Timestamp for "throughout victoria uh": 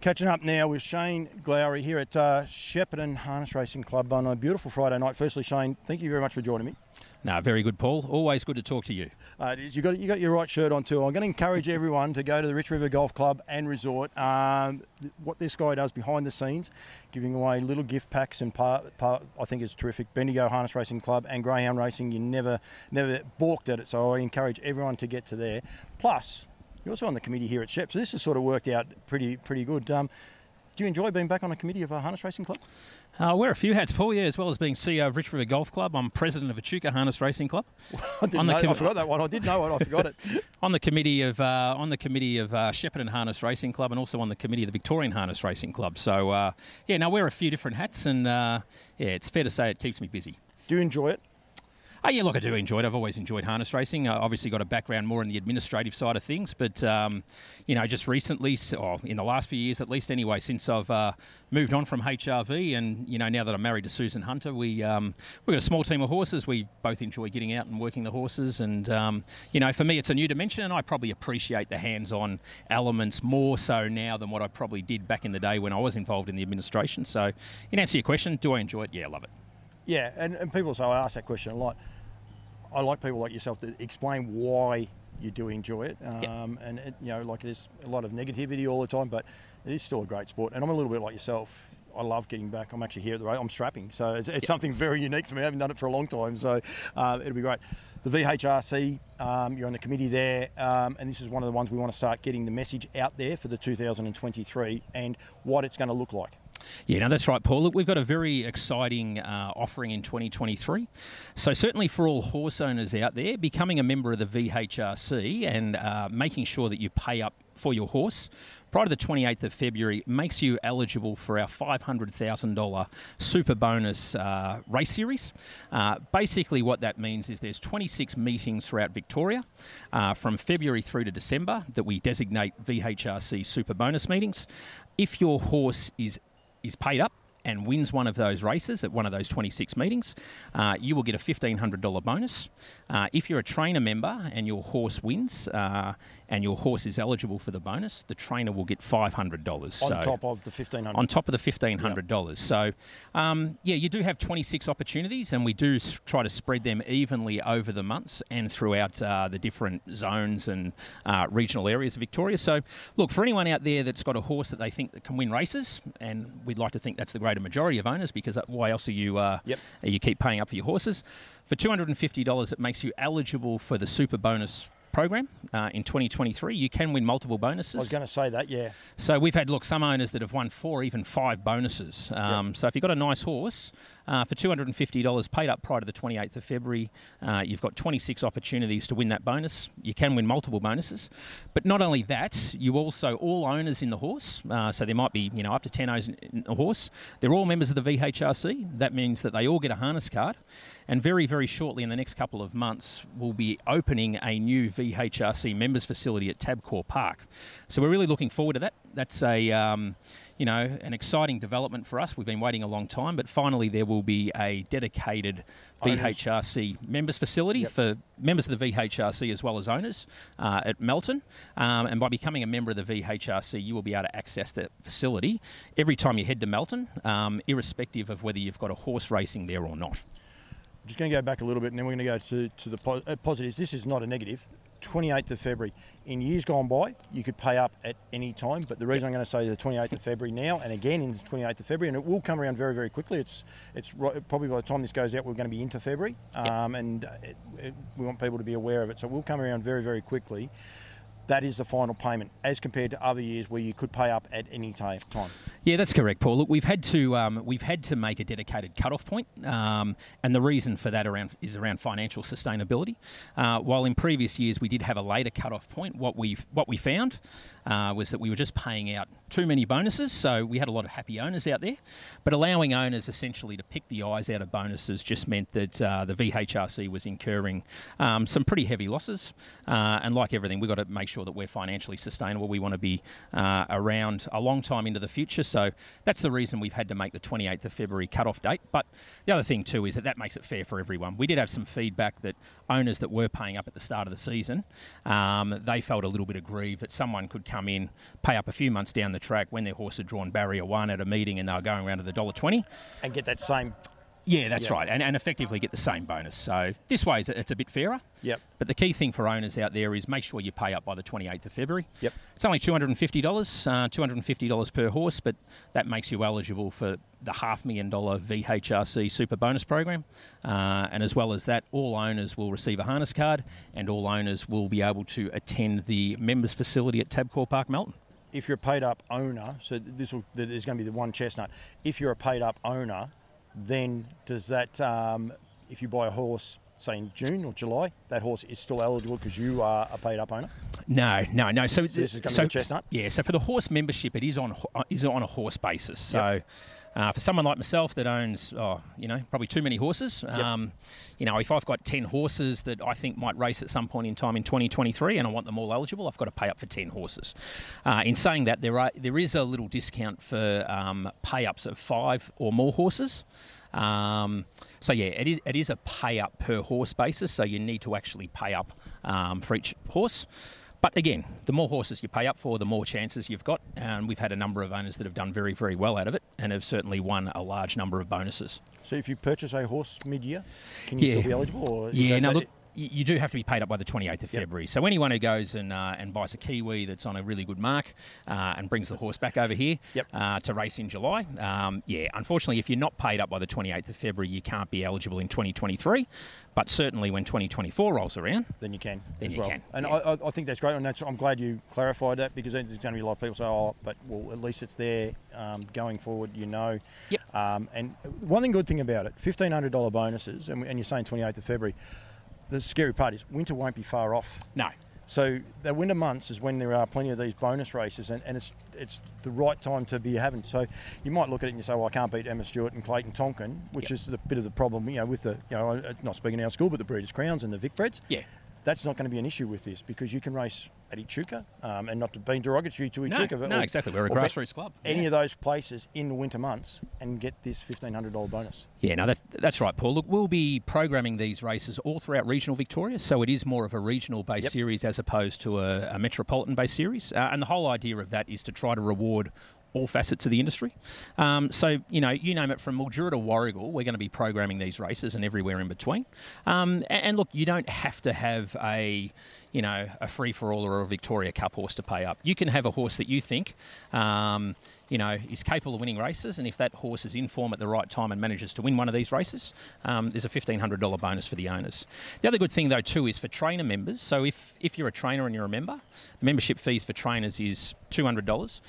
128.68-130.12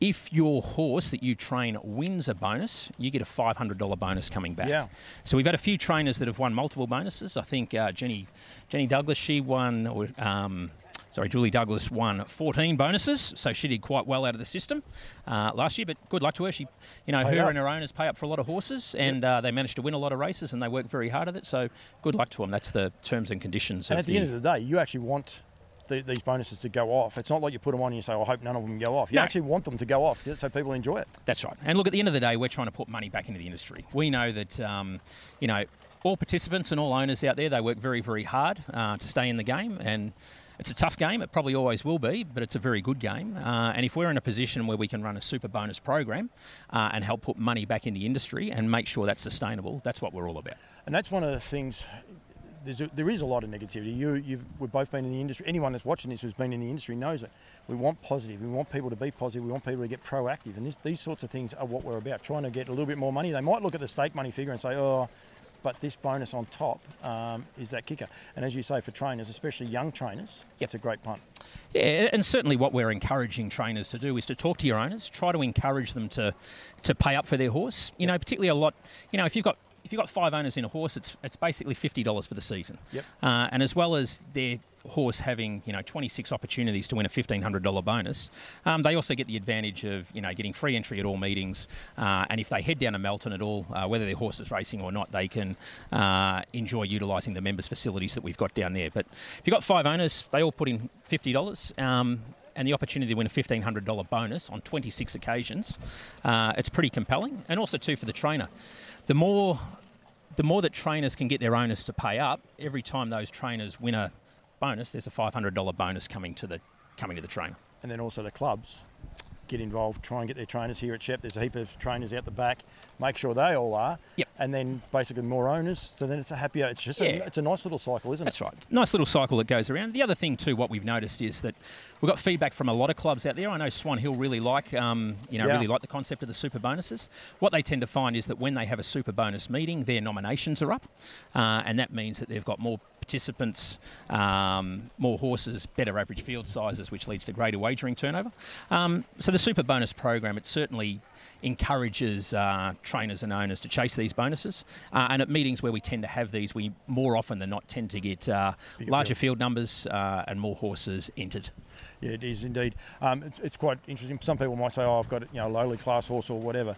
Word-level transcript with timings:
If 0.00 0.32
your 0.32 0.62
horse 0.62 1.10
that 1.10 1.22
you 1.22 1.34
train 1.34 1.78
wins 1.82 2.28
a 2.28 2.34
bonus, 2.34 2.90
you 2.98 3.10
get 3.10 3.22
a 3.22 3.24
$500 3.24 3.98
bonus 3.98 4.28
coming 4.28 4.54
back. 4.54 4.68
Yeah. 4.68 4.88
So 5.24 5.36
we've 5.36 5.46
had 5.46 5.54
a 5.54 5.58
few 5.58 5.78
trainers 5.78 6.18
that 6.18 6.28
have 6.28 6.38
won 6.38 6.52
multiple 6.52 6.86
bonuses. 6.86 7.36
I 7.36 7.42
think 7.42 7.74
uh, 7.74 7.92
Jenny 7.92 8.26
Jenny 8.68 8.86
Douglas, 8.86 9.16
she 9.16 9.40
won, 9.40 9.86
or 9.86 10.08
um, 10.18 10.70
sorry, 11.14 11.28
Julie 11.28 11.50
Douglas 11.50 11.90
won 11.90 12.24
14 12.24 12.76
bonuses, 12.76 13.32
so 13.36 13.52
she 13.52 13.68
did 13.68 13.80
quite 13.82 14.06
well 14.06 14.24
out 14.24 14.34
of 14.34 14.38
the 14.38 14.44
system 14.44 14.82
uh, 15.26 15.52
last 15.54 15.78
year. 15.78 15.86
But 15.86 15.96
good 16.08 16.22
luck 16.22 16.34
to 16.34 16.44
her. 16.44 16.52
She, 16.52 16.66
you 17.06 17.12
know, 17.12 17.24
her 17.24 17.42
up. 17.42 17.48
and 17.48 17.58
her 17.58 17.68
owners 17.68 17.92
pay 17.92 18.08
up 18.08 18.16
for 18.16 18.26
a 18.26 18.28
lot 18.28 18.40
of 18.40 18.46
horses, 18.46 18.94
and 18.98 19.24
uh, 19.24 19.40
they 19.40 19.52
managed 19.52 19.76
to 19.76 19.82
win 19.82 19.94
a 19.94 19.98
lot 19.98 20.12
of 20.12 20.18
races, 20.18 20.52
and 20.52 20.62
they 20.62 20.68
work 20.68 20.86
very 20.86 21.08
hard 21.08 21.28
at 21.28 21.36
it. 21.36 21.46
So 21.46 21.68
good 22.02 22.14
luck 22.14 22.30
to 22.30 22.38
them. 22.38 22.50
That's 22.50 22.72
the 22.72 22.92
terms 23.02 23.30
and 23.30 23.40
conditions. 23.40 23.90
And 23.90 23.98
at 23.98 24.06
the, 24.06 24.16
end 24.16 24.26
of 24.26 24.32
the 24.32 24.40
day, 24.40 24.58
you 24.58 24.78
actually 24.78 25.00
want 25.00 25.42
the, 25.88 26.00
these 26.02 26.20
bonuses 26.20 26.58
to 26.58 26.68
go 26.68 26.90
off. 26.90 27.18
It's 27.18 27.30
not 27.30 27.40
like 27.42 27.52
you 27.52 27.58
put 27.58 27.72
them 27.72 27.80
on 27.82 27.88
and 27.88 27.96
you 27.96 28.02
say, 28.02 28.12
I 28.12 28.22
hope 28.24 28.42
none 28.42 28.56
of 28.56 28.62
them 28.62 28.78
go 28.78 28.96
off. 28.98 29.10
You 29.12 29.16
No. 29.16 29.22
actually 29.22 29.42
want 29.42 29.64
them 29.64 29.76
to 29.78 29.84
go 29.86 30.04
off 30.04 30.26
so 30.36 30.48
people 30.48 30.72
enjoy 30.72 30.98
it. 30.98 31.08
That's 31.24 31.44
right. 31.44 31.56
And 31.64 31.76
look, 31.78 31.86
at 31.86 31.92
the 31.92 31.98
end 31.98 32.08
of 32.08 32.14
the 32.14 32.20
day, 32.20 32.36
we're 32.36 32.48
trying 32.48 32.66
to 32.68 32.72
put 32.72 32.88
money 32.88 33.08
back 33.08 33.28
into 33.28 33.38
the 33.38 33.46
industry. 33.46 33.84
We 33.92 34.10
know 34.10 34.32
that, 34.32 34.60
um, 34.60 35.00
you 35.40 35.48
know, 35.48 35.64
all 36.02 36.16
participants 36.16 36.70
and 36.70 36.78
all 36.80 36.92
owners 36.92 37.24
out 37.24 37.36
there, 37.36 37.48
they 37.48 37.60
work 37.60 37.78
very, 37.78 38.00
very 38.00 38.24
hard 38.24 38.62
uh, 38.72 38.96
to 38.96 39.08
stay 39.08 39.28
in 39.28 39.36
the 39.36 39.42
game. 39.42 39.78
And 39.80 40.12
it's 40.58 40.70
a 40.70 40.74
tough 40.74 40.96
game. 40.96 41.22
It 41.22 41.32
probably 41.32 41.54
always 41.54 41.84
will 41.84 41.98
be, 41.98 42.24
but 42.24 42.42
it's 42.42 42.54
a 42.54 42.58
very 42.58 42.80
good 42.82 42.98
game. 42.98 43.36
Uh, 43.36 43.72
and 43.74 43.84
if 43.84 43.96
we're 43.96 44.10
in 44.10 44.16
a 44.16 44.20
position 44.20 44.66
where 44.66 44.76
we 44.76 44.86
can 44.86 45.02
run 45.02 45.16
a 45.16 45.20
super 45.20 45.48
bonus 45.48 45.80
program 45.80 46.30
uh, 46.70 46.90
and 46.92 47.02
help 47.02 47.22
put 47.22 47.36
money 47.38 47.64
back 47.64 47.86
in 47.86 47.94
the 47.94 48.06
industry 48.06 48.50
and 48.52 48.70
make 48.70 48.86
sure 48.86 49.06
that's 49.06 49.22
sustainable, 49.22 49.80
that's 49.82 50.00
what 50.02 50.12
we're 50.12 50.28
all 50.28 50.38
about. 50.38 50.54
And 50.86 50.94
that's 50.94 51.10
one 51.10 51.24
of 51.24 51.32
the 51.32 51.40
things. 51.40 51.86
There's 52.64 52.80
a, 52.80 52.88
there 52.94 53.10
is 53.10 53.20
a 53.20 53.26
lot 53.26 53.44
of 53.44 53.50
negativity. 53.50 53.94
You, 53.96 54.14
you've, 54.14 54.44
we've 54.58 54.72
both 54.72 54.90
been 54.90 55.04
in 55.04 55.12
the 55.12 55.20
industry. 55.20 55.46
Anyone 55.46 55.72
that's 55.72 55.84
watching 55.84 56.10
this 56.10 56.22
who's 56.22 56.32
been 56.32 56.52
in 56.52 56.60
the 56.60 56.68
industry 56.68 56.96
knows 56.96 57.22
it. 57.22 57.30
We 57.68 57.74
want 57.74 58.00
positive. 58.02 58.40
We 58.40 58.48
want 58.48 58.70
people 58.70 58.90
to 58.90 58.96
be 58.96 59.10
positive. 59.10 59.44
We 59.44 59.50
want 59.52 59.64
people 59.64 59.82
to 59.82 59.88
get 59.88 60.02
proactive. 60.04 60.56
And 60.56 60.66
this, 60.66 60.76
these 60.82 61.00
sorts 61.00 61.22
of 61.22 61.30
things 61.30 61.52
are 61.54 61.66
what 61.66 61.84
we're 61.84 61.98
about. 61.98 62.22
Trying 62.22 62.44
to 62.44 62.50
get 62.50 62.68
a 62.68 62.70
little 62.70 62.86
bit 62.86 62.98
more 62.98 63.12
money. 63.12 63.32
They 63.32 63.40
might 63.40 63.62
look 63.62 63.74
at 63.74 63.80
the 63.80 63.88
stake 63.88 64.14
money 64.14 64.30
figure 64.30 64.52
and 64.52 64.60
say, 64.60 64.74
oh, 64.76 65.08
but 65.62 65.80
this 65.80 65.96
bonus 65.96 66.34
on 66.34 66.44
top 66.46 66.78
um, 67.08 67.46
is 67.58 67.70
that 67.70 67.86
kicker. 67.86 68.06
And 68.36 68.44
as 68.44 68.54
you 68.54 68.62
say, 68.62 68.82
for 68.82 68.90
trainers, 68.90 69.30
especially 69.30 69.66
young 69.66 69.92
trainers, 69.92 70.42
Yep. 70.58 70.66
it's 70.66 70.74
a 70.74 70.78
great 70.78 71.02
punt. 71.02 71.22
Yeah, 71.72 72.10
and 72.12 72.24
certainly 72.24 72.56
what 72.56 72.72
we're 72.74 72.90
encouraging 72.90 73.48
trainers 73.48 73.88
to 73.90 73.98
do 73.98 74.16
is 74.18 74.26
to 74.26 74.34
talk 74.34 74.58
to 74.58 74.66
your 74.66 74.78
owners, 74.78 75.08
try 75.08 75.32
to 75.32 75.40
encourage 75.42 75.94
them 75.94 76.08
to 76.10 76.34
to 76.82 76.94
pay 76.94 77.16
up 77.16 77.26
for 77.26 77.38
their 77.38 77.50
horse. 77.50 77.92
You 77.96 78.06
know, 78.06 78.18
particularly 78.18 78.48
a 78.48 78.54
lot. 78.54 78.74
You 79.10 79.16
know, 79.16 79.24
if 79.24 79.34
you've 79.36 79.44
got 79.44 79.56
if 79.84 79.92
you've 79.92 80.00
got 80.00 80.08
five 80.08 80.34
owners 80.34 80.56
in 80.56 80.64
a 80.64 80.68
horse, 80.68 80.96
it's 80.96 81.16
it's 81.22 81.36
basically 81.36 81.74
fifty 81.74 82.02
dollars 82.02 82.26
for 82.26 82.34
the 82.34 82.40
season. 82.40 82.78
Yep. 82.92 83.04
Uh, 83.22 83.48
and 83.52 83.62
as 83.62 83.76
well 83.76 83.94
as 83.94 84.22
their 84.32 84.58
horse 84.88 85.20
having 85.20 85.62
you 85.64 85.72
know 85.72 85.80
26 85.80 86.30
opportunities 86.30 86.86
to 86.86 86.94
win 86.94 87.06
a 87.06 87.08
$1500 87.08 87.84
bonus 87.84 88.30
um, 88.66 88.82
they 88.82 88.94
also 88.94 89.14
get 89.14 89.26
the 89.26 89.36
advantage 89.36 89.84
of 89.84 90.10
you 90.12 90.20
know 90.20 90.32
getting 90.34 90.52
free 90.52 90.76
entry 90.76 91.00
at 91.00 91.06
all 91.06 91.16
meetings 91.16 91.68
uh, 91.96 92.26
and 92.28 92.38
if 92.38 92.50
they 92.50 92.60
head 92.60 92.78
down 92.78 92.92
to 92.92 92.98
melton 92.98 93.32
at 93.32 93.40
all 93.40 93.64
uh, 93.72 93.86
whether 93.86 94.04
their 94.04 94.14
horse 94.14 94.40
is 94.40 94.50
racing 94.50 94.82
or 94.82 94.92
not 94.92 95.10
they 95.10 95.26
can 95.26 95.56
uh, 95.92 96.42
enjoy 96.52 96.82
utilising 96.82 97.32
the 97.32 97.40
members 97.40 97.66
facilities 97.66 98.14
that 98.14 98.22
we've 98.22 98.36
got 98.36 98.52
down 98.54 98.74
there 98.74 98.90
but 98.90 99.06
if 99.38 99.42
you've 99.46 99.54
got 99.54 99.64
five 99.64 99.86
owners 99.86 100.24
they 100.32 100.42
all 100.42 100.52
put 100.52 100.68
in 100.68 100.90
$50 101.08 101.82
um, 101.82 102.20
and 102.56 102.66
the 102.66 102.72
opportunity 102.72 103.12
to 103.12 103.16
win 103.16 103.26
a 103.26 103.30
$1,500 103.30 104.10
bonus 104.10 104.50
on 104.50 104.60
26 104.60 105.14
occasions, 105.14 105.78
uh, 106.24 106.52
it's 106.56 106.68
pretty 106.68 106.90
compelling. 106.90 107.42
And 107.48 107.58
also, 107.60 107.78
too, 107.78 107.96
for 107.96 108.06
the 108.06 108.12
trainer. 108.12 108.48
The 109.06 109.14
more, 109.14 109.58
the 110.36 110.42
more 110.42 110.62
that 110.62 110.72
trainers 110.72 111.14
can 111.14 111.28
get 111.28 111.40
their 111.40 111.56
owners 111.56 111.84
to 111.84 111.92
pay 111.92 112.18
up, 112.18 112.40
every 112.58 112.82
time 112.82 113.10
those 113.10 113.30
trainers 113.30 113.80
win 113.80 113.94
a 113.94 114.12
bonus, 114.60 114.90
there's 114.90 115.06
a 115.06 115.10
$500 115.10 115.76
bonus 115.76 116.08
coming 116.08 116.34
to 116.34 116.46
the, 116.46 116.60
coming 116.96 117.16
to 117.16 117.22
the 117.22 117.28
trainer. 117.28 117.56
And 117.82 117.90
then 117.90 118.00
also 118.00 118.22
the 118.22 118.30
clubs 118.30 118.82
get 119.48 119.60
involved, 119.60 120.02
try 120.02 120.18
and 120.20 120.28
get 120.28 120.36
their 120.36 120.46
trainers 120.46 120.78
here 120.78 120.94
at 120.94 121.02
Shep. 121.02 121.20
There's 121.20 121.36
a 121.36 121.40
heap 121.40 121.54
of 121.56 121.78
trainers 121.78 122.12
out 122.12 122.24
the 122.24 122.30
back. 122.30 122.60
Make 123.00 123.16
sure 123.16 123.34
they 123.34 123.54
all 123.54 123.74
are. 123.74 123.98
Yep. 124.16 124.28
And 124.38 124.54
then 124.54 124.82
basically 124.92 125.22
more 125.24 125.48
owners. 125.48 125.78
So 125.80 126.06
then 126.06 126.18
it's 126.18 126.30
a 126.30 126.36
happier. 126.36 126.66
It's 126.66 126.82
just 126.82 127.00
Yeah. 127.00 127.06
a, 127.08 127.26
it's 127.26 127.38
a 127.38 127.42
nice 127.42 127.64
little 127.64 127.78
cycle, 127.78 128.12
isn't 128.12 128.24
That's 128.24 128.40
it? 128.40 128.44
That's 128.44 128.54
right. 128.54 128.72
Nice 128.72 128.92
little 128.94 129.06
cycle 129.06 129.38
that 129.38 129.46
goes 129.46 129.68
around. 129.70 129.92
The 129.92 130.02
other 130.02 130.14
thing 130.14 130.36
too, 130.36 130.54
what 130.56 130.70
we've 130.70 130.84
noticed 130.84 131.20
is 131.22 131.40
that 131.42 131.54
we've 132.00 132.08
got 132.08 132.18
feedback 132.18 132.52
from 132.52 132.68
a 132.68 132.72
lot 132.72 132.90
of 132.90 132.96
clubs 132.96 133.26
out 133.26 133.36
there. 133.36 133.48
I 133.50 133.56
know 133.56 133.68
Swan 133.68 133.98
Hill 133.98 134.14
really 134.14 134.40
like, 134.40 134.72
um, 134.74 135.16
you 135.30 135.38
know, 135.38 135.46
Yeah. 135.46 135.54
really 135.54 135.66
like 135.66 135.80
the 135.80 135.86
concept 135.88 136.22
of 136.22 136.28
the 136.28 136.34
super 136.34 136.58
bonuses. 136.58 137.08
What 137.40 137.52
they 137.52 137.62
tend 137.62 137.80
to 137.80 137.86
find 137.86 138.16
is 138.16 138.26
that 138.26 138.38
when 138.38 138.54
they 138.54 138.66
have 138.66 138.78
a 138.78 138.82
super 138.84 139.12
bonus 139.12 139.50
meeting, 139.50 139.84
their 139.84 140.00
nominations 140.00 140.62
are 140.62 140.72
up, 140.72 140.86
uh, 141.34 141.62
and 141.66 141.78
that 141.78 141.92
means 141.92 142.18
that 142.20 142.28
they've 142.28 142.44
got 142.44 142.58
more 142.58 142.78
participants, 143.04 143.78
um, 144.08 144.90
more 144.96 145.18
horses, 145.18 145.66
better 145.66 145.98
average 145.98 146.22
field 146.22 146.48
sizes, 146.48 146.90
which 146.90 147.06
leads 147.06 147.26
to 147.26 147.32
greater 147.32 147.58
wagering 147.58 147.94
turnover. 147.94 148.32
Um, 148.70 149.04
so 149.18 149.30
the 149.30 149.38
super 149.38 149.62
bonus 149.62 149.92
program, 149.92 150.38
it 150.38 150.46
certainly 150.46 151.02
encourages 151.42 152.32
uh, 152.32 152.72
trainers 152.82 153.22
and 153.22 153.30
owners 153.30 153.60
to 153.60 153.68
chase 153.68 153.94
these 153.94 154.14
bonuses. 154.14 154.64
Uh, 154.90 155.08
and 155.10 155.20
at 155.20 155.28
meetings 155.28 155.62
where 155.62 155.70
we 155.70 155.80
tend 155.80 156.02
to 156.02 156.08
have 156.08 156.30
these, 156.30 156.54
we 156.54 156.72
more 156.86 157.14
often 157.16 157.38
than 157.38 157.50
not 157.50 157.68
tend 157.68 157.90
to 157.90 158.00
get 158.00 158.26
uh, 158.26 158.52
larger 158.80 159.08
field. 159.14 159.18
field 159.18 159.38
numbers 159.38 159.86
uh, 159.88 160.24
and 160.26 160.40
more 160.40 160.56
horses 160.56 161.10
entered. 161.18 161.50
Yeah, 162.00 162.12
it 162.12 162.24
is 162.24 162.42
indeed. 162.44 162.74
Um, 163.02 163.22
it's, 163.22 163.38
it's 163.40 163.56
quite 163.58 163.78
interesting. 163.86 164.18
Some 164.22 164.38
people 164.38 164.56
might 164.56 164.72
say, 164.72 164.82
"Oh, 164.82 164.98
I've 164.98 165.08
got 165.08 165.22
you 165.22 165.40
know 165.40 165.46
a 165.46 165.48
lowly 165.48 165.76
class 165.76 166.08
horse 166.08 166.30
or 166.30 166.40
whatever." 166.40 166.74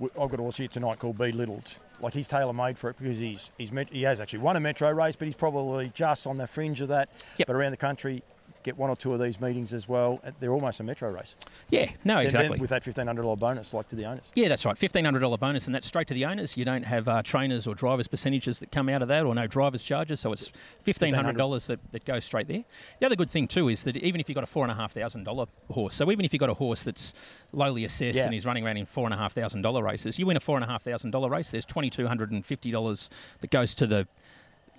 I've 0.00 0.30
got 0.30 0.38
a 0.38 0.42
horse 0.42 0.58
here 0.58 0.68
tonight 0.68 0.98
called 0.98 1.16
Be 1.16 1.32
Littled. 1.32 1.70
Like 2.00 2.14
he's 2.14 2.28
tailor 2.28 2.52
made 2.52 2.76
for 2.76 2.90
it 2.90 2.98
because 2.98 3.18
he's 3.18 3.50
he's 3.56 3.72
met, 3.72 3.90
he 3.90 4.02
has 4.02 4.20
actually 4.20 4.40
won 4.40 4.56
a 4.56 4.60
metro 4.60 4.90
race, 4.90 5.16
but 5.16 5.26
he's 5.26 5.34
probably 5.34 5.90
just 5.94 6.26
on 6.26 6.36
the 6.36 6.46
fringe 6.46 6.80
of 6.80 6.88
that. 6.88 7.08
Yep. 7.38 7.46
But 7.46 7.56
around 7.56 7.70
the 7.70 7.78
country, 7.78 8.22
get 8.66 8.76
one 8.76 8.90
or 8.90 8.96
two 8.96 9.14
of 9.14 9.20
these 9.20 9.40
meetings 9.40 9.72
as 9.72 9.88
well. 9.88 10.20
They're 10.40 10.52
almost 10.52 10.80
a 10.80 10.82
metro 10.82 11.10
race. 11.10 11.36
Yeah, 11.70 11.90
no, 12.04 12.18
exactly. 12.18 12.58
with 12.58 12.70
that 12.70 12.84
fifteen 12.84 13.06
hundred 13.06 13.22
dollar 13.22 13.36
bonus, 13.36 13.72
like 13.72 13.88
to 13.88 13.96
the 13.96 14.04
owners. 14.04 14.32
Yeah, 14.34 14.48
that's 14.48 14.66
right. 14.66 14.76
Fifteen 14.76 15.04
hundred 15.04 15.20
dollar 15.20 15.38
bonus, 15.38 15.66
and 15.66 15.74
that's 15.74 15.86
straight 15.86 16.08
to 16.08 16.14
the 16.14 16.24
owners. 16.26 16.56
You 16.56 16.64
don't 16.64 16.82
have 16.82 17.08
uh, 17.08 17.22
trainers 17.22 17.66
or 17.66 17.74
drivers 17.74 18.08
percentages 18.08 18.58
that 18.58 18.70
come 18.72 18.88
out 18.88 19.00
of 19.02 19.08
that, 19.08 19.24
or 19.24 19.34
no 19.34 19.46
drivers 19.46 19.82
charges. 19.82 20.20
So 20.20 20.32
it's 20.32 20.52
fifteen 20.82 21.14
hundred 21.14 21.36
dollars 21.38 21.68
that, 21.68 21.80
that 21.92 22.04
goes 22.04 22.24
straight 22.24 22.48
there. 22.48 22.64
The 23.00 23.06
other 23.06 23.16
good 23.16 23.30
thing 23.30 23.48
too 23.48 23.68
is 23.68 23.84
that 23.84 23.96
even 23.96 24.20
if 24.20 24.28
you've 24.28 24.34
got 24.34 24.44
a 24.44 24.48
four 24.48 24.64
and 24.64 24.72
a 24.72 24.74
half 24.74 24.92
thousand 24.92 25.24
dollar 25.24 25.46
horse, 25.70 25.94
so 25.94 26.10
even 26.10 26.24
if 26.24 26.32
you've 26.32 26.40
got 26.40 26.50
a 26.50 26.54
horse 26.54 26.82
that's 26.82 27.14
lowly 27.52 27.84
assessed 27.84 28.16
Yeah. 28.18 28.24
and 28.24 28.34
he's 28.34 28.44
running 28.44 28.66
around 28.66 28.76
in 28.76 28.86
four 28.86 29.04
and 29.04 29.14
a 29.14 29.16
half 29.16 29.32
thousand 29.32 29.62
dollar 29.62 29.82
races, 29.82 30.18
you 30.18 30.26
win 30.26 30.36
a 30.36 30.40
four 30.40 30.56
and 30.56 30.64
a 30.64 30.68
half 30.68 30.82
thousand 30.82 31.12
dollar 31.12 31.30
race. 31.30 31.50
There's 31.52 31.64
twenty 31.64 31.90
two 31.90 32.06
hundred 32.08 32.32
and 32.32 32.44
fifty 32.44 32.70
dollars 32.70 33.08
that 33.40 33.50
goes 33.50 33.74
to 33.76 33.86
the 33.86 34.08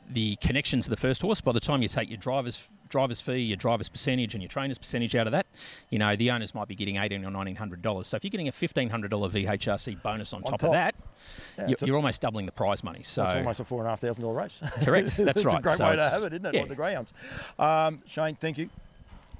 the 0.09 0.35
connection 0.37 0.81
to 0.81 0.89
the 0.89 0.95
first 0.97 1.21
horse. 1.21 1.41
By 1.41 1.51
the 1.51 1.59
time 1.59 1.81
you 1.81 1.87
take 1.87 2.09
your 2.09 2.17
driver's 2.17 2.67
driver's 2.89 3.19
fee, 3.19 3.39
your 3.39 3.57
driver's 3.57 3.89
percentage, 3.89 4.33
and 4.33 4.41
your 4.41 4.47
trainer's 4.47 4.77
percentage 4.77 5.13
out 5.15 5.27
of 5.27 5.31
that, 5.31 5.45
you 5.89 5.99
know 5.99 6.15
the 6.15 6.31
owners 6.31 6.55
might 6.55 6.67
be 6.69 6.75
getting 6.75 6.97
eighteen 6.97 7.25
or 7.25 7.31
nineteen 7.31 7.55
hundred 7.57 7.81
dollars. 7.81 8.07
So 8.07 8.15
if 8.17 8.23
you're 8.23 8.29
getting 8.29 8.47
a 8.47 8.51
fifteen 8.53 8.89
hundred 8.89 9.11
dollar 9.11 9.29
VHRC 9.29 10.01
bonus 10.01 10.31
on, 10.33 10.41
top, 10.43 10.59
top. 10.61 10.69
of 10.69 10.71
that, 10.73 10.95
Yeah, 11.57 11.67
you're, 11.67 11.77
a- 11.81 11.85
you're 11.85 11.95
almost 11.97 12.21
doubling 12.21 12.45
the 12.45 12.51
prize 12.51 12.83
money. 12.83 13.01
So 13.03 13.25
it's 13.25 13.35
almost 13.35 13.59
a 13.59 13.65
four 13.65 13.79
and 13.79 13.87
a 13.87 13.89
half 13.91 13.99
thousand 13.99 14.23
dollar 14.23 14.35
race. 14.35 14.61
correct, 14.83 15.07
that's 15.17 15.37
it's 15.41 15.45
right. 15.45 15.59
a 15.59 15.61
great 15.61 15.77
So 15.77 15.89
way 15.89 15.95
to 15.97 16.09
have 16.09 16.23
it, 16.23 16.33
isn't 16.33 16.45
it? 16.45 16.53
Yeah. 16.53 16.59
Like 16.61 16.69
the 16.69 16.75
greyhounds. 16.75 17.13
Um, 17.59 17.99
Shane, 18.05 18.35
thank 18.35 18.57
you. 18.57 18.69